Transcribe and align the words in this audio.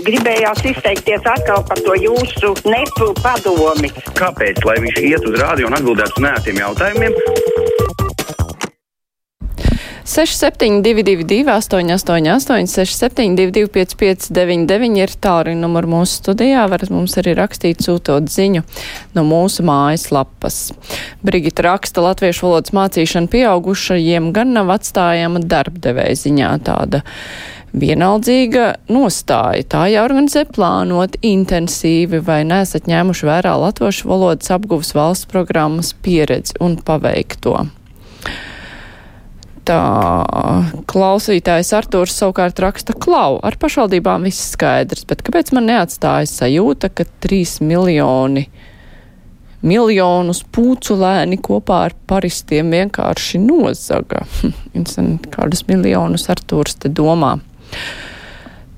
Gribējās 0.00 0.62
izteikties 0.64 1.26
atkal 1.28 1.60
par 1.68 1.80
to 1.84 1.96
jūsu 2.00 2.54
nepu 2.64 3.10
padomi. 3.20 3.92
Kāpēc? 4.16 4.64
Lai 4.64 4.78
viņš 4.80 5.02
iet 5.04 5.28
uz 5.28 5.36
rādio 5.42 5.68
un 5.68 5.76
atbildētu 5.76 6.16
uz 6.16 6.24
nētiem 6.24 6.62
jautājumiem. 6.62 7.18
6722, 10.12 11.44
888, 11.44 12.66
672, 12.66 13.68
559, 13.72 14.98
ir 14.98 15.14
tālruņa 15.24 15.60
numurs 15.60 15.92
mūsu 15.92 16.18
studijā. 16.18 16.64
Varat 16.72 16.90
mums 16.92 17.14
arī 17.20 17.36
rakstīt, 17.38 17.84
sūtot 17.84 18.26
ziņu 18.32 18.64
no 19.16 19.24
mūsu 19.28 19.64
mājaslapas. 19.68 20.72
Brigita 21.24 21.68
raksta, 21.68 22.04
latviešu 22.04 22.48
valodas 22.48 22.74
mācīšana 22.76 23.30
pieaugušajiem 23.32 24.32
gan 24.36 24.52
nav 24.56 24.74
atstājama 24.74 25.44
darbdevēja 25.44 26.20
ziņā 26.26 26.52
tāda 26.66 27.04
vienaldzīga 27.72 28.66
nostāja. 28.92 29.64
Tā 29.64 29.84
jāorganizē 29.92 30.44
plānot 30.52 31.16
intensīvi 31.24 32.20
vai 32.24 32.42
nesat 32.48 32.88
ņēmuši 32.90 33.28
vērā 33.28 33.54
latviešu 33.64 34.10
valodas 34.10 34.52
apguvas 34.52 34.92
valsts 34.96 35.30
programmas 35.30 35.94
pieredzi 36.04 36.58
un 36.60 36.76
paveikto. 36.84 37.62
Tā 39.62 39.78
klausītājs 40.90 41.70
Artūrs 41.78 42.16
savukārt 42.18 42.58
raksta 42.64 42.96
klau. 42.98 43.38
Ar 43.46 43.54
pašvaldībām 43.62 44.26
viss 44.26 44.50
skaidrs, 44.56 45.06
bet 45.06 45.22
kāpēc 45.22 45.52
man 45.54 45.68
neatstāja 45.70 46.26
sajūta, 46.26 46.90
ka 46.90 47.06
trīs 47.22 47.60
miljoni, 47.62 48.48
miljonus 49.62 50.42
pūcu 50.50 50.98
lēni 50.98 51.38
kopā 51.38 51.84
ar 51.86 51.96
paristiem 52.10 52.74
vienkārši 52.74 53.38
nozaga? 53.46 54.26
Kādus 55.36 55.62
miljonus 55.70 56.26
Artūrs 56.34 56.80
te 56.82 56.90
domā? 56.90 57.36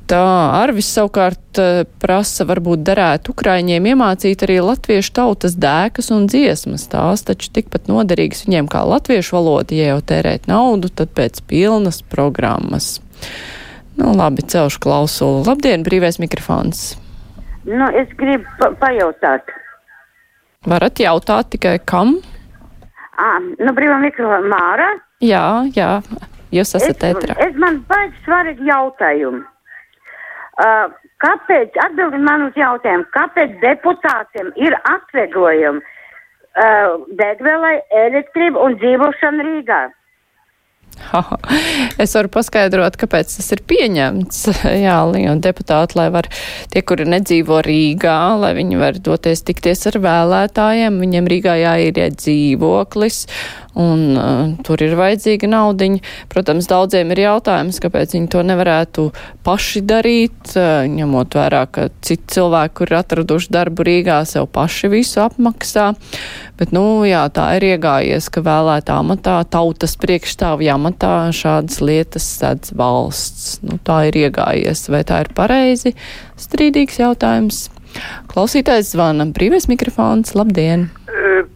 Tā 0.04 0.20
Arvis 0.60 0.90
savukārt 0.92 1.58
eh, 1.62 1.86
prasa, 2.02 2.44
varbūt 2.44 2.82
derētu 2.84 3.32
Ukraiņiem 3.32 3.86
iemācīt 3.94 4.42
arī 4.44 4.58
latviešu 4.60 5.14
tautas 5.16 5.56
dēkas 5.56 6.10
un 6.12 6.26
dziesmas. 6.28 6.84
Tās 6.92 7.24
taču 7.24 7.48
tikpat 7.56 7.88
noderīgas 7.88 8.44
viņiem 8.44 8.68
kā 8.68 8.82
latviešu 8.84 9.38
valoda, 9.38 9.72
ja 9.72 9.94
jau 9.94 10.02
tērēt 10.12 10.44
naudu, 10.50 10.92
tad 10.92 11.14
pēc 11.16 11.40
pilnas 11.48 12.02
programmas. 12.12 12.98
Nu, 13.96 14.12
labi, 14.18 14.44
celšu 14.44 14.82
klausulu. 14.84 15.40
Labdien, 15.48 15.86
brīvais 15.86 16.20
mikrofons. 16.20 16.98
Nu, 17.64 17.88
es 17.96 18.10
gribu 18.20 18.44
pa 18.60 18.74
pajautāt. 18.82 19.48
Varat 20.68 21.00
jautāt 21.00 21.54
tikai 21.54 21.78
kam? 21.80 22.18
À, 23.16 23.38
nu, 23.40 23.72
brīvā 23.72 23.96
mikrofona 24.02 24.44
Māra. 24.52 24.92
Jā, 25.24 25.64
jā, 25.72 26.02
jūs 26.54 26.76
esat 26.78 27.08
ētrā. 27.10 27.36
Es, 27.38 27.50
es 27.50 27.58
man 27.60 27.82
baigi 27.90 28.16
svarīgi 28.26 28.70
jautājumi. 28.70 29.42
Uh, 30.54 30.86
kāpēc, 31.24 31.74
atbildi 31.82 32.20
man 32.22 32.48
uz 32.48 32.56
jautājumu, 32.58 33.08
kāpēc 33.16 33.58
deputātiem 33.62 34.52
ir 34.62 34.76
atvieglojumi 34.92 35.82
uh, 35.82 36.96
degvielai, 37.18 37.76
elektrība 38.04 38.62
un 38.62 38.78
dzīvošana 38.78 39.48
Rīgā? 39.48 39.82
Es 42.02 42.14
varu 42.16 42.30
paskaidrot, 42.32 42.96
kāpēc 42.98 43.36
tas 43.36 43.50
ir 43.54 43.62
pieņemts. 43.70 44.40
Jā, 44.86 44.98
deputāti, 45.42 45.98
lai 45.98 46.08
var 46.14 46.28
tie, 46.72 46.82
kuri 46.86 47.06
nedzīvo 47.08 47.60
Rīgā, 47.66 48.16
lai 48.40 48.54
viņi 48.58 48.80
var 48.80 48.98
doties 49.02 49.44
tikties 49.46 49.86
ar 49.90 50.00
vēlētājiem, 50.04 51.00
viņiem 51.02 51.30
Rīgā 51.30 51.56
jāieriet 51.60 52.18
dzīvoklis, 52.22 53.24
un 53.74 54.02
uh, 54.14 54.54
tur 54.66 54.82
ir 54.84 54.94
vajadzīga 54.98 55.48
naudiņa. 55.50 56.02
Protams, 56.32 56.68
daudziem 56.70 57.10
ir 57.14 57.24
jautājums, 57.24 57.80
kāpēc 57.82 58.14
viņi 58.16 58.30
to 58.32 58.42
nevarētu 58.46 59.08
paši 59.46 59.82
darīt, 59.86 60.54
uh, 60.54 60.86
ņemot 60.90 61.34
vērā, 61.38 61.64
ka 61.74 61.88
citi 62.04 62.36
cilvēki, 62.36 62.74
kur 62.78 62.92
ir 62.92 62.98
atraduši 63.00 63.52
darbu 63.54 63.86
Rīgā, 63.88 64.20
sev 64.30 64.48
paši 64.54 64.92
visu 64.94 65.24
apmaksā. 65.24 65.90
Bet, 66.58 66.74
nu, 66.74 67.02
jā, 67.08 67.24
tā 67.34 67.48
ir 67.58 67.68
iegājies, 67.74 68.30
ka 68.30 68.44
vēlētā 68.46 69.00
amatā, 69.02 69.40
tautas 69.50 69.96
priekšstāvja 70.02 70.78
amatā 70.78 71.14
šādas 71.34 71.80
lietas 71.82 72.28
sēdz 72.38 72.74
valsts. 72.78 73.58
Nu, 73.66 73.80
tā 73.82 74.04
ir 74.10 74.20
iegājies. 74.26 74.86
Vai 74.94 75.02
tā 75.08 75.24
ir 75.24 75.32
pareizi? 75.34 75.96
Strīdīgs 76.38 77.00
jautājums. 77.02 77.64
Klausītājs 78.30 78.94
zvana. 78.94 79.26
Brīvais 79.34 79.66
mikrofons. 79.70 80.34
Labdien! 80.38 80.90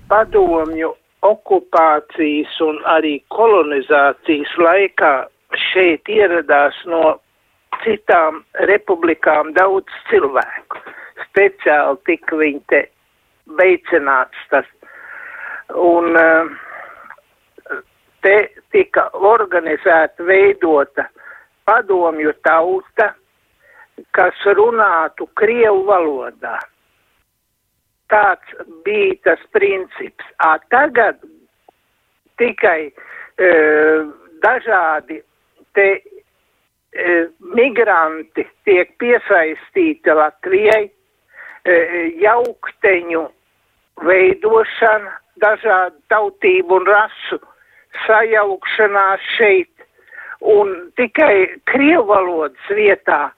Padomju 0.09 0.94
okupācijas 1.31 2.61
un 2.65 2.78
arī 2.97 3.19
kolonizācijas 3.34 4.55
laikā 4.65 5.12
šeit 5.71 6.09
ieradās 6.12 6.77
no 6.91 7.19
citām 7.83 8.43
republikām 8.71 9.53
daudz 9.56 9.93
cilvēku. 10.11 10.81
Speciāli 11.28 12.00
tika 12.09 12.39
viņi 12.41 12.62
te 12.72 12.83
veicināts 13.61 14.49
tas. 14.53 14.66
Un 15.75 16.16
te 18.25 18.37
tika 18.72 19.09
organizēta, 19.12 20.25
veidota 20.25 21.06
padomju 21.69 22.33
tauta, 22.47 23.12
kas 24.16 24.49
runātu 24.59 25.28
Krievu 25.39 25.84
valodā 25.89 26.56
tāds 28.12 28.54
bija 28.84 29.16
tas 29.24 29.42
princips. 29.54 30.24
A, 30.38 30.56
tagad 30.72 31.20
tikai 32.38 32.88
e, 32.88 33.50
dažādi 34.44 35.20
te 35.76 35.88
e, 35.98 37.16
migranti 37.54 38.47
tiek 38.66 38.94
piesaistīti 39.02 40.14
Latvijai, 40.20 40.84
e, 40.88 41.78
jaukteņu 42.22 43.24
veidošana, 44.08 45.16
dažādu 45.38 45.98
tautību 46.10 46.80
un 46.80 46.86
rasu 46.91 47.38
sajaukšanās 48.06 49.26
šeit, 49.36 49.70
un 50.41 50.72
tikai 50.98 51.60
krievu 51.70 52.06
valodas 52.10 52.70
vietā 52.74 53.28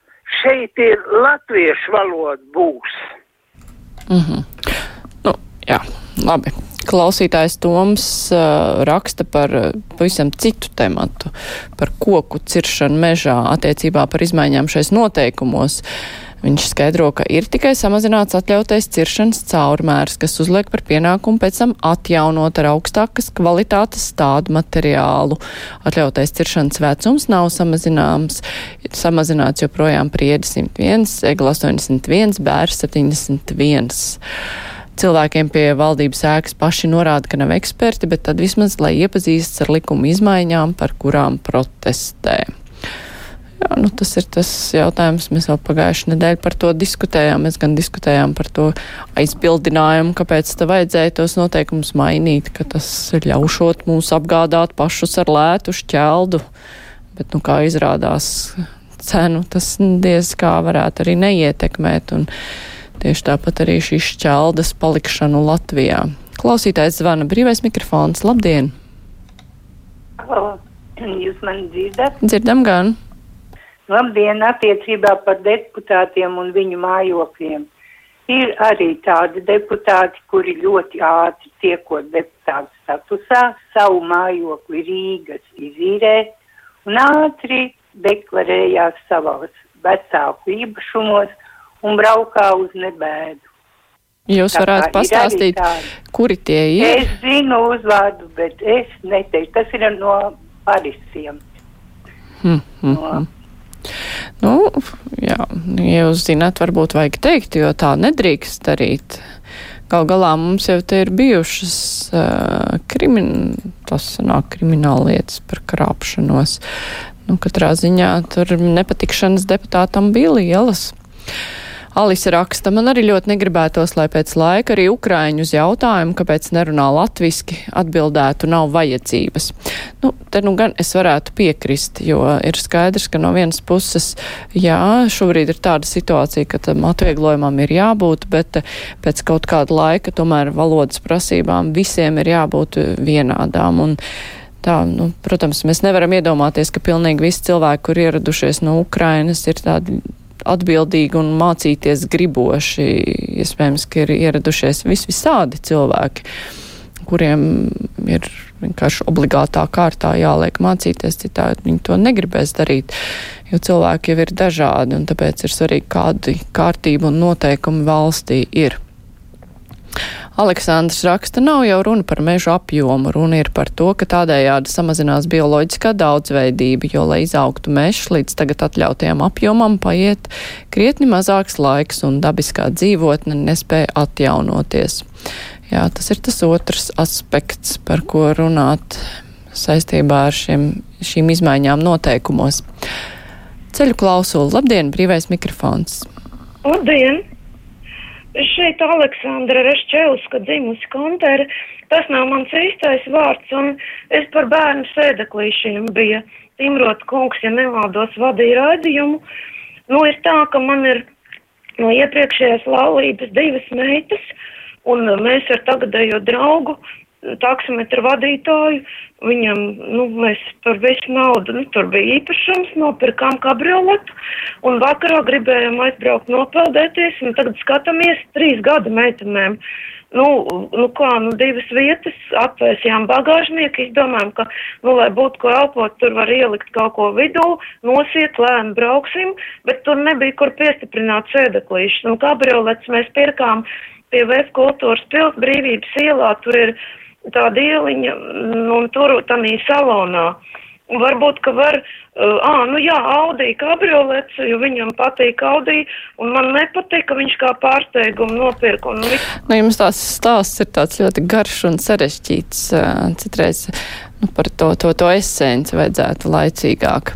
šeit 0.40 0.78
ir 0.80 1.00
latviešu 1.24 1.92
valoda 1.92 2.42
būs. 2.54 2.96
Mm 4.10 4.18
-hmm. 4.18 4.42
nu, 5.24 5.32
jā, 5.68 5.80
labi. 6.24 6.50
Klausītājs 6.86 7.58
Toms 7.60 8.32
uh, 8.32 8.38
raksta 8.84 9.24
par 9.24 9.54
uh, 9.54 9.70
pavisam 9.98 10.30
citu 10.30 10.68
tematu, 10.74 11.30
par 11.76 11.90
koku 11.98 12.38
ciršanu 12.38 12.98
mežā 12.98 13.36
attiecībā 13.52 14.06
par 14.06 14.22
izmaiņām 14.22 14.68
šais 14.68 14.90
noteikumos. 14.90 15.82
Viņš 16.40 16.70
skaidro, 16.70 17.10
ka 17.12 17.24
ir 17.28 17.44
tikai 17.52 17.74
samazināts 17.76 18.36
atļautais 18.38 18.86
ciršanas 18.94 19.42
caurmērs, 19.50 20.16
kas 20.20 20.38
uzliek 20.40 20.70
par 20.72 20.80
pienākumu 20.88 21.40
pēc 21.42 21.58
tam 21.60 21.74
atjaunot 21.84 22.56
ar 22.62 22.70
augstākas 22.70 23.28
kvalitātes 23.36 24.06
tādu 24.16 24.56
materiālu. 24.56 25.36
Atļautais 25.84 26.32
ciršanas 26.38 26.80
vecums 26.80 27.28
nav 27.28 27.50
samazināms, 27.52 28.40
samazināts 28.88 29.66
joprojām 29.66 30.08
priedi 30.14 30.48
101, 30.48 31.04
egla 31.28 31.52
81, 31.52 32.40
bērs 32.46 32.80
71 32.86 33.92
cilvēkiem 35.00 35.48
pie 35.52 35.70
valdības 35.78 36.24
ēkas 36.28 36.56
paši 36.60 36.90
norāda, 36.92 37.30
ka 37.30 37.40
nav 37.40 37.54
eksperti, 37.54 38.08
bet 38.10 38.26
tad 38.28 38.42
vismaz, 38.42 38.76
lai 38.82 38.98
iepazīstas 39.00 39.64
ar 39.64 39.72
likuma 39.78 40.10
izmaiņām, 40.10 40.76
par 40.76 40.92
kurām 41.00 41.38
protestē. 41.40 42.42
Jā, 43.60 43.76
nu, 43.76 43.90
tas 43.92 44.14
ir 44.16 44.24
tas 44.32 44.48
jautājums. 44.72 45.28
Mēs 45.34 45.50
jau 45.50 45.58
pagājušajā 45.60 46.14
nedēļā 46.14 46.38
par 46.40 46.54
to 46.56 46.70
diskutējām. 46.72 47.44
Mēs 47.44 47.58
gan 47.60 47.74
diskutējām 47.76 48.32
par 48.38 48.48
to 48.56 48.70
aizbildinājumu, 49.20 50.14
kāpēc 50.16 50.52
te 50.56 50.68
vajadzēja 50.70 51.12
tos 51.18 51.36
noteikumus 51.36 51.92
mainīt, 51.98 52.48
ka 52.56 52.64
tas 52.64 52.88
ļaušot 53.20 53.84
mūs 53.90 54.12
apgādāt 54.16 54.72
pašus 54.78 55.18
ar 55.20 55.32
lētu 55.32 55.74
šķeldu. 55.76 56.40
Bet, 57.18 57.34
nu, 57.34 57.42
kā 57.44 57.58
izrādās, 57.68 58.30
cenu 59.04 59.44
tas 59.52 59.74
diez 59.78 60.32
kā 60.40 60.54
varētu 60.64 61.04
arī 61.04 61.18
neietekmēt. 61.20 62.16
Un 62.16 62.24
tieši 63.04 63.26
tāpat 63.28 63.60
arī 63.66 63.76
šīs 63.84 64.14
šķeldas 64.14 64.72
palikšanu 64.80 65.44
Latvijā. 65.44 66.06
Klausītājs 66.40 67.02
zvana 67.02 67.28
brīvais 67.28 67.60
mikrofons. 67.66 68.24
Labdien! 68.24 68.72
Halo, 70.24 70.56
jūs 71.26 71.44
mani 71.44 71.68
dzirdat? 71.76 72.24
Dzirdam 72.24 72.64
gan! 72.64 72.96
Labdien, 73.90 74.42
attiecībā 74.46 75.16
par 75.24 75.40
deputātiem 75.42 76.36
un 76.38 76.52
viņu 76.54 76.78
mājokļiem. 76.78 77.66
Ir 78.30 78.52
arī 78.62 78.92
tādi 79.02 79.42
deputāti, 79.42 80.20
kuri 80.30 80.54
ļoti 80.60 81.00
ātri 81.02 81.50
tiekot 81.64 82.12
deputātu 82.12 82.70
statusā, 82.84 83.40
savu 83.74 84.04
mājokli 84.06 84.84
Rīgas 84.86 85.42
izīrē 85.58 86.14
un 86.86 87.00
ātri 87.02 87.72
deklarējās 88.06 89.00
savos 89.08 89.50
vecāku 89.82 90.54
īpašumos 90.54 91.34
un 91.82 91.98
braukā 91.98 92.52
uz 92.60 92.70
nebēdu. 92.78 93.42
Jūs 94.30 94.54
varētu 94.60 94.92
pastāstīt, 94.94 95.58
kuri 96.14 96.36
tie 96.38 96.62
ir? 96.76 97.02
Es 97.02 97.12
zinu 97.24 97.58
uzvārdu, 97.72 98.28
bet 98.36 98.62
es 98.62 98.86
neteiktu. 99.02 99.56
Tas 99.56 99.74
ir 99.74 99.88
no 99.96 100.36
Parisiem. 100.68 101.40
Hmm, 102.44 102.60
hmm, 102.80 102.94
no, 102.94 103.39
Nu, 104.44 104.54
jā, 105.20 105.38
ja 105.80 106.06
jūs 106.06 106.24
zināt, 106.28 106.60
varbūt 106.62 106.96
vajag 106.98 107.20
teikt, 107.22 107.58
jo 107.60 107.72
tā 107.76 107.94
nedrīkst 108.00 108.64
darīt. 108.68 109.20
Gal 109.90 110.06
galā 110.06 110.36
mums 110.38 110.68
jau 110.70 110.78
te 110.86 111.00
ir 111.02 111.10
bijušas 111.18 111.76
uh, 112.14 112.76
krimin, 112.90 113.56
krimināla 114.52 115.08
lietas 115.08 115.40
par 115.50 115.64
krāpšanos. 115.66 116.60
Nu, 117.26 117.38
katrā 117.42 117.72
ziņā 117.78 118.12
tur 118.30 118.54
nepatikšanas 118.60 119.48
deputātam 119.50 120.12
bija 120.14 120.36
lielas. 120.38 120.90
Alisa 121.94 122.30
raksta, 122.30 122.70
man 122.70 122.86
arī 122.92 123.02
ļoti 123.08 123.32
negribētos, 123.32 123.96
lai 123.98 124.06
pēc 124.12 124.36
laika 124.38 124.76
arī 124.76 124.84
Ukraiņu 124.92 125.42
uz 125.42 125.50
jautājumu, 125.56 126.14
kāpēc 126.18 126.52
nerunā 126.54 126.86
latviski, 126.94 127.56
atbildētu 127.74 128.46
nav 128.50 128.70
vajadzības. 128.76 129.48
Nu, 130.04 130.12
te 130.30 130.42
nu 130.46 130.54
gan 130.58 130.76
es 130.78 130.94
varētu 130.94 131.34
piekrist, 131.34 131.98
jo 132.06 132.22
ir 132.46 132.58
skaidrs, 132.62 133.08
ka 133.10 133.18
no 133.18 133.32
vienas 133.34 133.58
puses, 133.66 134.12
jā, 134.54 134.78
šobrīd 135.10 135.50
ir 135.50 135.58
tāda 135.58 135.90
situācija, 135.90 136.46
ka 136.52 136.62
tam 136.70 136.86
atvieglojumam 136.92 137.58
ir 137.66 137.74
jābūt, 137.74 138.28
bet 138.30 138.62
pēc 139.02 139.24
kaut 139.26 139.50
kāda 139.50 139.74
laika 139.74 140.14
tomēr 140.14 140.54
valodas 140.54 141.02
prasībām 141.02 141.74
visiem 141.74 142.22
ir 142.22 142.36
jābūt 142.36 142.78
vienādām. 143.02 143.82
Un, 143.88 143.98
Tā, 144.60 144.82
nu, 144.84 145.06
protams, 145.24 145.62
mēs 145.64 145.78
nevaram 145.80 146.12
iedomāties, 146.12 146.68
ka 146.68 146.82
pilnīgi 146.84 147.24
visi 147.24 147.46
cilvēki, 147.46 147.80
kur 147.86 147.96
ieradušies 148.02 148.60
no 148.60 148.74
Ukrainas, 148.82 149.40
ir 149.48 149.56
tādi 149.56 150.02
atbildīgi 150.48 151.18
un 151.20 151.34
mācīties 151.40 152.06
griboši. 152.10 152.88
Iespējams, 153.44 153.86
ka 153.90 154.04
ir 154.04 154.14
ieradušies 154.16 154.84
vis 154.88 155.06
visādi 155.08 155.60
cilvēki, 155.70 156.26
kuriem 157.10 157.42
ir 158.10 158.28
vienkārši 158.60 159.06
obligātā 159.10 159.64
kārtā 159.72 160.12
jāliek 160.20 160.60
mācīties, 160.62 161.18
citādi 161.22 161.64
viņi 161.64 161.82
to 161.88 161.96
negribēs 162.00 162.52
darīt, 162.58 162.94
jo 163.50 163.58
cilvēki 163.58 164.12
jau 164.12 164.20
ir 164.26 164.34
dažādi, 164.42 164.98
un 164.98 165.08
tāpēc 165.08 165.46
ir 165.46 165.56
svarīgi, 165.56 165.88
kādi 165.90 166.36
kārtība 166.56 167.08
un 167.10 167.20
noteikumi 167.22 167.86
valstī 167.88 168.44
ir. 168.52 168.78
Aleksandrs 170.38 171.02
raksta, 171.04 171.42
nav 171.42 171.64
jau 171.66 171.80
runa 171.82 172.04
par 172.06 172.20
mežu 172.22 172.52
apjomu, 172.54 173.10
runa 173.12 173.40
ir 173.42 173.50
par 173.54 173.66
to, 173.74 173.88
ka 173.98 174.06
tādējādi 174.06 174.70
samazinās 174.70 175.26
bioloģiskā 175.30 175.90
daudzveidība, 175.98 176.90
jo, 176.92 177.02
lai 177.10 177.24
izaugtu 177.24 177.72
mežs 177.74 178.06
līdz 178.14 178.36
tagad 178.38 178.62
atļautajam 178.68 179.24
apjomam, 179.26 179.74
paiet 179.82 180.30
krietni 180.70 181.08
mazāks 181.10 181.58
laiks 181.58 182.04
un 182.06 182.20
dabiskā 182.22 182.68
dzīvotne 182.70 183.34
nespēja 183.42 183.90
atjaunoties. 184.04 185.02
Jā, 185.72 185.88
tas 185.94 186.12
ir 186.14 186.22
tas 186.22 186.38
otrs 186.46 186.92
aspekts, 186.98 187.76
par 187.82 188.06
ko 188.06 188.30
runāt 188.38 189.00
saistībā 189.50 190.28
ar 190.28 190.36
šiem, 190.36 190.70
šīm 191.02 191.34
izmaiņām 191.34 191.82
noteikumos. 191.82 192.62
Ceļu 193.74 193.98
klausuli, 193.98 194.54
labdien, 194.54 194.94
brīvais 194.94 195.26
mikrofons! 195.30 196.04
Labdien! 196.62 197.22
Šeit 198.34 198.82
Aleksandra 198.82 199.62
Rešķelska 199.66 200.42
dzimusi 200.46 200.86
kontere, 200.92 201.46
tas 201.90 202.06
nav 202.12 202.28
mans 202.30 202.52
īstais 202.54 203.06
vārds, 203.10 203.50
un 203.52 203.74
es 204.14 204.28
par 204.34 204.46
bērnu 204.52 204.86
sēdeklīšiem 204.94 205.90
bija 205.96 206.22
Timrot 206.60 207.02
kungs, 207.10 207.40
ja 207.42 207.50
nevaldos, 207.50 208.14
vadīja 208.20 208.60
raidījumu. 208.60 209.18
Nu, 209.90 210.04
ir 210.06 210.18
tā, 210.22 210.36
ka 210.52 210.60
man 210.62 210.86
ir 210.86 211.02
no 211.80 211.90
iepriekšējās 211.90 212.66
laulības 212.68 213.32
divas 213.34 213.66
meitas, 213.74 214.22
un 214.84 215.08
mēs 215.24 215.48
ar 215.50 215.64
tagadējo 215.66 216.20
draugu 216.28 216.76
taksometru 217.42 218.04
vadītāju. 218.06 218.82
Viņam, 219.20 219.58
nu, 219.92 220.06
mēs 220.22 220.40
par 220.64 220.78
visu 220.80 221.12
naudu, 221.12 221.52
nu, 221.58 221.66
tur 221.74 221.90
bija 221.92 222.16
īpašums, 222.16 222.72
nopirkām 222.80 223.36
kabrioletu, 223.44 224.16
un 224.64 224.80
vakarā 224.80 225.20
gribējām 225.28 225.76
aizbraukt 225.84 226.30
nopeldēties, 226.32 227.20
un 227.26 227.36
tagad 227.36 227.58
skatāmies 227.60 228.22
trīs 228.36 228.62
gadu 228.64 228.92
meitenēm. 228.96 229.58
Nu, 230.16 230.24
nu 230.74 230.86
kā, 230.98 231.10
nu, 231.22 231.30
divas 231.38 231.68
vietas, 231.70 232.16
atvēsījām 232.40 233.04
bagāžnieku, 233.06 233.84
izdomājām, 233.84 234.32
ka, 234.34 234.48
nu, 234.82 234.96
lai 234.96 235.06
būtu 235.14 235.44
ko 235.44 235.52
elpot, 235.52 235.94
tur 236.00 236.16
var 236.16 236.32
ielikt 236.34 236.72
kaut 236.74 236.96
ko 236.96 237.12
vidū, 237.14 237.44
nosiet, 237.86 238.40
lēni 238.42 238.74
brauksim, 238.74 239.36
bet 239.68 239.84
tur 239.86 240.00
nebija 240.00 240.34
kur 240.40 240.50
piestiprināt 240.58 241.30
sēdeklīšus, 241.30 242.08
un 242.10 242.18
kabriolets 242.24 242.90
mēs 242.90 243.12
pirkām 243.14 243.62
pie 244.10 244.24
Vēs 244.26 244.48
kultūras 244.56 245.02
pils 245.12 245.36
brīvības 245.38 245.92
ielā, 246.02 246.32
tur 246.42 246.58
ir 246.58 246.74
tāda 247.34 247.60
ieliņa, 247.60 248.14
un 248.76 248.88
tur 248.94 249.18
tādā 249.28 249.56
salonā. 249.68 250.32
Varbūt, 250.90 251.36
ka 251.44 251.52
var, 251.54 251.76
uh, 251.78 252.38
ā, 252.42 252.54
nu 252.66 252.80
jā, 252.82 252.96
Audi 253.14 253.52
kabriolets, 253.60 254.34
jo 254.42 254.56
viņam 254.58 254.90
patīk 254.98 255.38
Audi, 255.46 255.84
un 256.18 256.32
man 256.34 256.50
nepatīk, 256.56 257.04
ka 257.06 257.14
viņš 257.14 257.36
kā 257.38 257.52
pārsteigumu 257.62 258.40
nopirka. 258.40 258.96
Un... 258.96 259.06
Nu, 259.06 259.54
jums 259.54 259.78
tās 259.78 260.00
stāsts 260.16 260.64
ir 260.64 260.72
tāds 260.74 260.98
ļoti 260.98 261.22
garš 261.30 261.60
un 261.70 261.78
sarežģīts, 261.78 262.64
citreiz 263.22 263.68
nu, 264.18 264.32
par 264.34 264.50
to, 264.50 264.72
to, 264.74 264.90
to 264.98 265.14
esenci 265.14 265.78
vajadzētu 265.78 266.34
laicīgāk. 266.34 267.14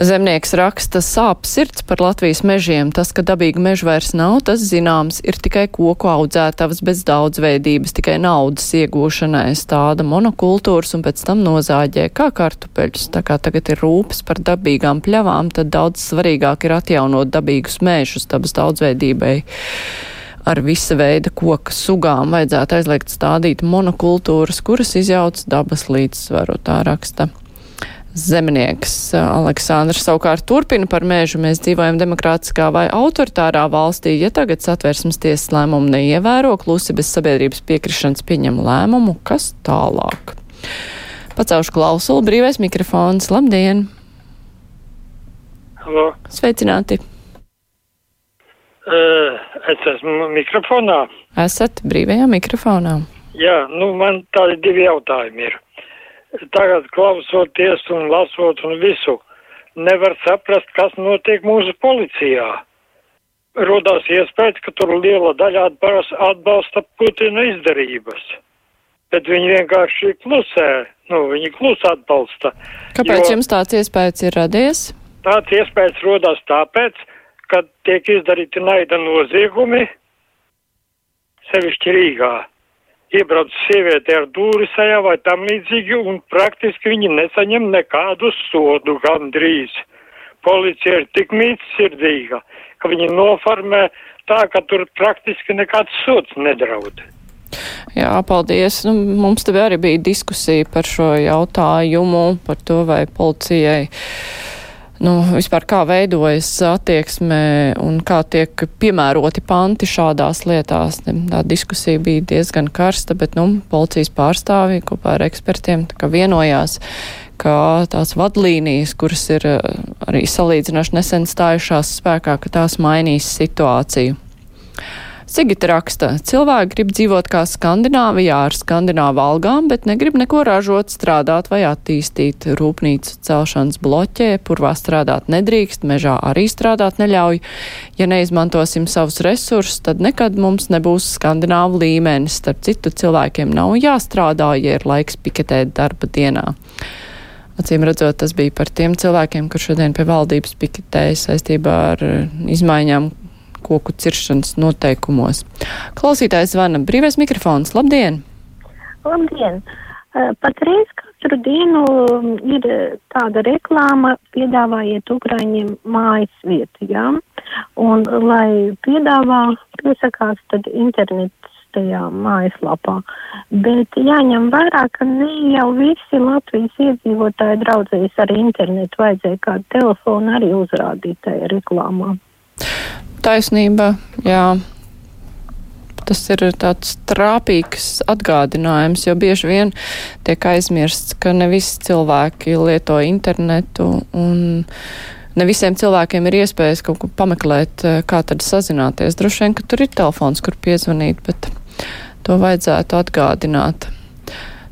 Zemnieks 0.00 0.54
raksta 0.56 1.02
sāp 1.04 1.44
sirds 1.44 1.82
par 1.84 2.00
Latvijas 2.00 2.38
mežiem. 2.40 2.88
Tas, 2.88 3.10
ka 3.12 3.20
dabīga 3.20 3.60
meža 3.60 3.84
vairs 3.84 4.14
nav, 4.16 4.38
tas 4.48 4.62
zināms, 4.64 5.18
ir 5.28 5.36
tikai 5.36 5.66
koku 5.68 6.08
audzētavas 6.08 6.78
bez 6.88 7.02
daudzveidības, 7.04 7.92
tikai 7.98 8.14
naudas 8.24 8.70
iegūšanai 8.78 9.50
stāda 9.60 10.06
monokultūras 10.08 10.96
un 10.96 11.04
pēc 11.04 11.20
tam 11.28 11.42
nozāģē 11.44 12.06
kā 12.16 12.30
kartupeļus. 12.32 13.10
Tā 13.12 13.20
kā 13.28 13.36
tagad 13.44 13.68
ir 13.74 13.82
rūpes 13.84 14.24
par 14.24 14.40
dabīgām 14.40 15.02
pļavām, 15.04 15.50
tad 15.52 15.68
daudz 15.74 16.06
svarīgāk 16.06 16.64
ir 16.64 16.78
atjaunot 16.78 17.34
dabīgus 17.36 17.82
mežus 17.84 18.24
dabas 18.30 18.56
daudzveidībai 18.56 19.34
ar 20.48 20.62
visa 20.64 20.96
veida 20.96 21.28
koka 21.28 21.76
sugām 21.76 22.32
vajadzētu 22.32 22.78
aizliegt 22.78 23.12
stādīt 23.12 23.60
monokultūras, 23.60 24.64
kuras 24.64 24.96
izjauc 24.96 25.44
dabas 25.44 25.90
līdzsvaru, 25.92 26.56
tā 26.64 26.80
raksta 26.88 27.28
Zemnieks 28.10 29.12
Aleksandrs 29.14 30.02
savukārt 30.02 30.42
turpina 30.48 30.88
par 30.90 31.04
mēžu. 31.06 31.38
Mēs 31.42 31.60
dzīvojam 31.62 32.00
demokrātiskā 32.00 32.66
vai 32.74 32.88
autoritārā 32.90 33.68
valstī. 33.70 34.16
Ja 34.18 34.32
tagad 34.34 34.64
satversmes 34.64 35.20
tiesas 35.22 35.52
lēmumu 35.54 35.92
neievēro, 35.92 36.56
klusi 36.58 36.96
bez 36.96 37.12
sabiedrības 37.14 37.62
piekrišanas 37.70 38.26
pieņem 38.26 38.58
lēmumu, 38.66 39.14
kas 39.22 39.52
tālāk? 39.66 40.34
Pacaušu 41.38 41.76
klausulu, 41.76 42.26
brīvais 42.26 42.58
mikrofons. 42.58 43.30
Labdien! 43.30 43.86
Halo. 45.84 46.10
Sveicināti! 46.34 46.98
Uh, 48.90 49.38
es 49.70 49.86
esmu 49.94 50.32
mikrofonā. 50.34 51.04
Esat 51.38 51.78
brīvajā 51.86 52.26
mikrofonā. 52.26 52.98
Jā, 53.38 53.68
nu 53.70 53.92
man 53.94 54.24
tādi 54.34 54.58
divi 54.66 54.82
jautājumi 54.88 55.46
ir 55.46 55.60
tagad 56.54 56.86
klausoties 56.94 57.82
un 57.90 58.08
lasot 58.10 58.62
un 58.64 58.78
visu, 58.82 59.18
nevar 59.74 60.16
saprast, 60.24 60.68
kas 60.76 60.94
notiek 60.98 61.44
mūsu 61.46 61.74
policijā. 61.82 62.48
Rodās 63.58 64.06
iespējas, 64.06 64.60
ka 64.62 64.72
tur 64.78 64.94
liela 65.02 65.32
daļa 65.34 65.66
atbalsta 66.30 66.84
Putina 67.00 67.42
izdarības, 67.50 68.22
bet 69.10 69.26
viņi 69.26 69.56
vienkārši 69.56 70.12
klusē, 70.22 70.68
nu, 71.10 71.24
viņi 71.32 71.50
klus 71.56 71.82
atbalsta. 71.90 72.54
Kāpēc 72.98 73.24
jo 73.26 73.34
jums 73.34 73.50
tāds 73.50 73.74
iespējas 73.80 74.22
ir 74.28 74.38
radies? 74.38 74.84
Tāds 75.26 75.50
iespējas 75.52 75.98
rodās 76.06 76.38
tāpēc, 76.48 76.94
ka 77.50 77.64
tiek 77.88 78.06
izdarīti 78.20 78.62
naida 78.62 79.00
noziegumi, 79.02 79.82
sevišķi 81.50 81.98
Rīgā 81.98 82.34
iebrauc 83.16 83.52
sieviete 83.66 84.16
ar 84.16 84.26
dūri 84.34 84.68
sajā 84.74 85.00
vai 85.06 85.16
tam 85.26 85.44
līdzīgi, 85.48 85.98
un 86.10 86.20
praktiski 86.32 86.92
viņi 86.94 87.12
nesaņem 87.16 87.70
nekādu 87.74 88.32
sodu 88.46 88.98
gandrīz. 89.04 89.72
Policija 90.46 91.02
ir 91.02 91.08
tik 91.16 91.34
mītsirdīga, 91.36 92.40
ka 92.80 92.88
viņi 92.88 93.10
noformē 93.12 93.88
tā, 94.30 94.44
ka 94.52 94.62
tur 94.70 94.86
praktiski 94.96 95.56
nekāds 95.58 95.92
sods 96.06 96.36
nedraud. 96.38 97.02
Jā, 97.96 98.12
paldies. 98.26 98.84
Nu, 98.86 98.94
mums 99.18 99.44
te 99.44 99.52
arī 99.58 99.76
bija 99.82 100.00
diskusija 100.06 100.68
par 100.70 100.86
šo 100.86 101.10
jautājumu, 101.18 102.38
par 102.46 102.60
to, 102.62 102.84
vai 102.88 103.02
policijai 103.10 103.90
nu, 105.04 105.14
vispār 105.32 105.64
kā 105.68 105.80
veidojas 105.88 106.48
attieksme 106.66 107.40
un 107.80 107.98
kā 108.06 108.20
tiek 108.28 108.66
piemēroti 108.82 109.42
panti 109.46 109.88
šādās 109.88 110.44
lietās. 110.48 111.00
Tā 111.06 111.42
diskusija 111.46 112.02
bija 112.02 112.26
diezgan 112.34 112.70
karsta, 112.72 113.16
bet 113.18 113.36
nu, 113.38 113.48
policijas 113.72 114.12
pārstāvji 114.16 114.84
kopā 114.90 115.16
ar 115.16 115.26
ekspertiem 115.28 115.86
vienojās, 116.00 116.78
ka 117.40 117.86
tās 117.90 118.14
vadlīnijas, 118.18 118.94
kuras 119.00 119.24
ir 119.32 119.46
eh, 119.48 119.60
arī 120.06 120.26
salīdzinoši 120.28 120.96
nesen 120.98 121.28
stājušās 121.28 121.96
spēkā, 122.00 122.36
ka 122.42 122.52
tās 122.60 122.76
mainīs 122.82 123.28
situāciju. 123.40 124.18
Sigita 125.30 125.68
raksta, 125.70 126.08
cilvēki 126.26 126.72
grib 126.72 126.88
dzīvot 126.90 127.28
kā 127.30 127.44
Skandināvijā 127.46 128.34
ar 128.48 128.54
skandināvu 128.56 129.20
algām, 129.22 129.68
bet 129.70 129.84
negrib 129.86 130.16
neko 130.18 130.40
ražot, 130.42 130.90
strādāt 130.90 131.46
vai 131.52 131.60
attīstīt. 131.68 132.48
Rūpnīcu 132.58 133.20
celšanas 133.28 133.78
bloķē, 133.78 134.40
purvā 134.42 134.72
strādāt 134.74 135.30
nedrīkst, 135.30 135.86
mežā 135.86 136.16
arī 136.32 136.48
strādāt 136.50 136.98
neļauj. 136.98 137.38
Ja 138.00 138.08
neizmantosim 138.10 138.88
savus 138.90 139.20
resursus, 139.22 139.78
tad 139.86 140.02
nekad 140.02 140.34
mums 140.34 140.66
nebūs 140.74 141.12
skandināvu 141.14 141.78
līmenis. 141.84 142.40
Starp 142.42 142.66
citu, 142.66 142.90
cilvēkiem 142.90 143.54
nav 143.54 143.76
jāstrādā, 143.78 144.56
ja 144.58 144.80
ir 144.80 144.88
laiks 144.90 145.14
piketēt 145.14 145.76
darba 145.78 146.10
dienā. 146.10 146.48
Acīm 147.60 147.86
redzot, 147.86 148.18
tas 148.18 148.34
bija 148.34 148.50
par 148.56 148.74
tiem 148.74 148.98
cilvēkiem, 148.98 149.46
kur 149.52 149.62
šodien 149.62 149.94
pie 149.94 150.10
valdības 150.10 150.58
piketēja 150.58 151.22
saistībā 151.28 151.80
ar 151.94 152.06
izmaiņām 152.50 153.12
koku 153.66 153.92
ciršanas 153.92 154.56
noteikumos. 154.60 155.44
Klausītājs 155.98 156.56
zvana 156.56 156.80
brīvais 156.82 157.18
mikrofons. 157.20 157.74
Labdien! 157.76 158.22
Labdien! 159.04 159.62
Patreiz 160.42 160.88
katru 160.98 161.36
dienu 161.44 161.84
ir 162.42 162.64
tāda 163.14 163.44
reklāma, 163.46 164.16
piedāvājiet 164.34 165.12
Ukraiņiem 165.14 165.76
mājas 165.86 166.32
vietu, 166.42 166.88
jā? 166.90 167.04
Un, 167.78 168.02
lai 168.26 168.74
piedāvā, 168.86 169.42
piesakās, 169.82 170.40
tad 170.50 170.66
internets 170.72 171.34
tajā 171.76 172.08
mājaslapā. 172.10 172.96
Bet 173.64 173.94
jāņem 173.94 174.48
vērā, 174.50 174.88
ka 174.96 175.06
ne 175.06 175.30
jau 175.54 175.68
visi 175.78 176.18
Latvijas 176.18 176.82
iedzīvotāji 176.88 177.60
draudzējas 177.62 178.18
ar 178.24 178.34
internetu, 178.34 179.04
vajadzēja 179.04 179.38
kādu 179.46 179.68
telefonu 179.76 180.34
arī 180.40 180.50
uzrādīt 180.64 181.22
tajā 181.28 181.52
reklāmā 181.54 182.16
taisnība, 183.24 183.94
jā. 184.26 184.58
Tas 186.10 186.24
ir 186.32 186.42
tāds 186.58 186.96
trāpīgs 187.06 188.00
atgādinājums, 188.10 189.04
jo 189.06 189.14
bieži 189.14 189.46
vien 189.46 189.70
tiek 190.26 190.46
aizmirsts, 190.52 191.14
ka 191.22 191.30
ne 191.36 191.46
visi 191.52 191.78
cilvēki 191.86 192.56
lieto 192.58 192.98
internetu 193.04 193.86
un 194.10 194.64
ne 195.38 195.46
visiem 195.46 195.76
cilvēkiem 195.78 196.26
ir 196.26 196.40
iespējas 196.40 196.82
kaut 196.82 196.98
ko 197.02 197.10
pameklēt, 197.20 197.84
kā 198.10 198.22
tad 198.26 198.42
sazināties. 198.42 199.14
Droši 199.20 199.44
vien, 199.44 199.54
ka 199.54 199.66
tur 199.70 199.84
ir 199.84 199.92
telefons, 199.94 200.42
kur 200.42 200.58
piezvanīt, 200.58 201.22
bet 201.28 201.46
to 202.26 202.40
vajadzētu 202.42 202.98
atgādināt. 202.98 203.86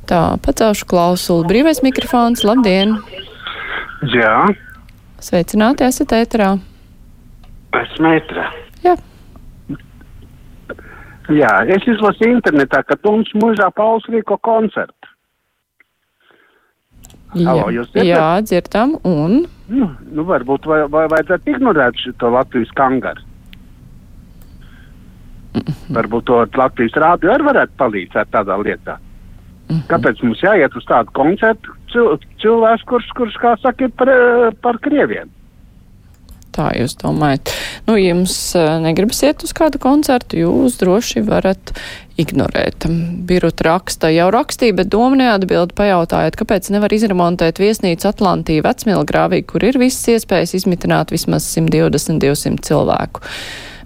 Tā, 0.09 0.23
pacelšu 0.43 0.89
klausulu. 0.91 1.47
Brīvais 1.47 1.85
mikrofons, 1.85 2.43
labdien! 2.49 2.97
Jā. 4.15 4.49
Sveicināti, 5.23 5.87
esat 5.87 6.17
ēterā. 6.19 6.57
Esmu 7.77 8.15
ētrā. 8.17 8.47
Jā. 8.85 8.95
Jā, 11.29 11.51
es 11.69 11.85
izlasīju 11.85 12.39
internetā, 12.39 12.81
ka 12.89 12.97
Toms 13.05 13.29
mūžā 13.37 13.69
Pauls 13.77 14.07
rīko 14.09 14.39
koncertu. 14.41 14.95
Jā, 17.37 17.53
Halo, 17.53 17.67
dzirdat? 17.69 18.07
jā, 18.09 18.29
dzirdam, 18.41 18.95
un 19.05 19.43
Nu, 19.69 19.91
nu 20.17 20.25
varbūt 20.25 20.65
vai, 20.65 20.79
vai 20.89 21.05
vajadzētu 21.13 21.53
ignorēt 21.53 21.99
šo 22.01 22.31
Latvijas 22.33 22.71
kangaru. 22.79 23.21
Varbūt 25.93 26.25
to 26.31 26.39
Latvijas 26.57 26.97
rādio 26.97 27.35
arī 27.35 27.45
varētu 27.51 27.77
palīdzēt 27.81 28.33
tādā 28.33 28.57
lietā. 28.63 28.97
Kāpēc 29.91 30.23
mums 30.25 30.41
jāiet 30.41 30.73
uz 30.81 30.87
tādu 30.89 31.13
koncertu 31.13 31.75
cil 31.93 32.15
cilvēks, 32.41 32.87
kurš, 32.89 33.11
kurš, 33.19 33.37
kā 33.43 33.53
saka, 33.61 33.85
ir 33.85 33.93
par, 34.01 34.09
par 34.65 34.79
krieviem? 34.81 35.29
Tā 36.59 36.73
jūs 36.79 36.97
domājat. 37.01 37.53
Nu, 37.87 37.97
ja 37.99 38.13
jums 38.13 38.35
eh, 38.59 38.75
negribas 38.83 39.23
iet 39.27 39.45
uz 39.47 39.55
kādu 39.57 39.81
koncertu, 39.83 40.41
jūs 40.43 40.79
droši 40.83 41.23
varat 41.27 41.73
ignorēt. 42.19 42.89
Birut 43.29 43.63
raksta, 43.65 44.11
jau 44.11 44.29
rakstīja, 44.35 44.77
bet 44.81 44.91
doma 44.93 45.19
neatbild 45.21 45.75
pajautājiet, 45.79 46.39
kāpēc 46.41 46.71
nevar 46.75 46.93
izremontēt 46.95 47.63
viesnīcu 47.63 48.11
Atlantiju 48.11 48.67
vecmilgrāvī, 48.67 49.45
kur 49.47 49.67
ir 49.69 49.79
visas 49.81 50.19
iespējas 50.19 50.57
izmitināt 50.59 51.15
vismaz 51.15 51.47
120-200 51.55 52.67
cilvēku. 52.67 53.23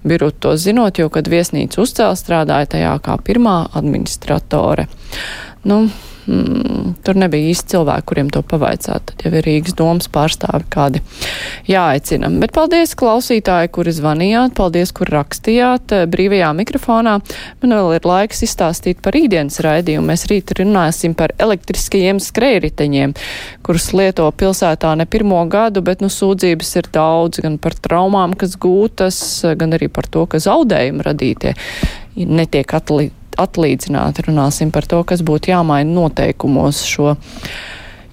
Birut 0.02 0.40
to 0.42 0.56
zinot, 0.58 0.98
jo, 0.98 1.06
kad 1.14 1.28
viesnīca 1.30 1.78
uzcēla, 1.84 2.16
strādāja 2.18 2.72
tajā 2.74 2.96
kā 3.04 3.14
pirmā 3.22 3.58
administratore. 3.78 4.88
Nu, 5.68 5.84
mm, 6.26 6.94
tur 7.04 7.18
nebija 7.18 7.50
īsti 7.52 7.74
cilvēki, 7.74 8.06
kuriem 8.08 8.30
to 8.32 8.42
pavaicāt. 8.46 9.04
Tad 9.10 9.24
jau 9.24 9.32
ir 9.32 9.46
Rīgas 9.46 9.76
domas 9.78 10.08
pārstāvi 10.12 10.66
kādi 10.72 11.02
jāaicina. 11.68 12.30
Bet 12.42 12.54
paldies 12.56 12.94
klausītāji, 12.98 13.70
kuri 13.74 13.94
zvanījāt, 13.96 14.54
paldies, 14.58 14.92
kur 14.96 15.10
rakstījāt 15.12 15.94
eh, 15.96 16.04
brīvajā 16.10 16.52
mikrofonā. 16.58 17.16
Man 17.62 17.76
vēl 17.76 17.96
ir 17.98 18.08
laiks 18.08 18.44
izstāstīt 18.46 19.02
par 19.04 19.16
rītdienas 19.16 19.60
raidījumu. 19.64 20.08
Mēs 20.12 20.26
rīt 20.30 20.54
runāsim 20.58 21.16
par 21.18 21.34
elektriskajiem 21.42 22.20
skrējriteņiem, 22.22 23.16
kurus 23.66 23.90
lieto 23.96 24.28
pilsētā 24.36 24.94
ne 24.98 25.08
pirmo 25.10 25.42
gadu, 25.50 25.84
bet 25.84 26.04
nu 26.04 26.10
sūdzības 26.12 26.76
ir 26.82 26.92
daudz 26.94 27.42
gan 27.44 27.58
par 27.62 27.76
traumām, 27.78 28.36
kas 28.38 28.58
gūtas, 28.60 29.18
gan 29.58 29.78
arī 29.78 29.90
par 29.92 30.10
to, 30.12 30.26
ka 30.26 30.42
zaudējumi 30.42 31.08
radītie 31.08 31.56
netiek 32.16 32.76
atlīdzīti 32.76 33.21
atlīdzināti. 33.40 34.26
Runāsim 34.28 34.72
par 34.74 34.88
to, 34.88 35.02
kas 35.06 35.24
būtu 35.24 35.52
jāmaina 35.52 35.90
noteikumos 35.92 36.82
šo 36.88 37.14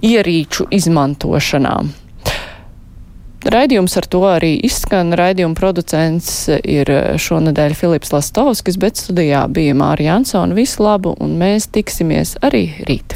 ierīču 0.05 0.69
izmantošanā. 0.71 1.75
Raidījums 3.49 3.95
ar 3.95 4.05
to 4.11 4.19
arī 4.27 4.51
izskan. 4.67 5.13
Raidījuma 5.15 5.55
producents 5.55 6.49
ir 6.59 6.91
šonadēļ 7.23 7.75
Filips 7.79 8.11
Lastovskis, 8.11 8.77
bet 8.81 8.99
studijā 8.99 9.45
bija 9.47 9.77
Mārija 9.79 10.19
Ansona. 10.19 10.57
Visu 10.57 10.83
labu, 10.83 11.15
un 11.23 11.39
mēs 11.39 11.71
tiksimies 11.71 12.35
arī 12.43 12.67
rīt. 12.89 13.15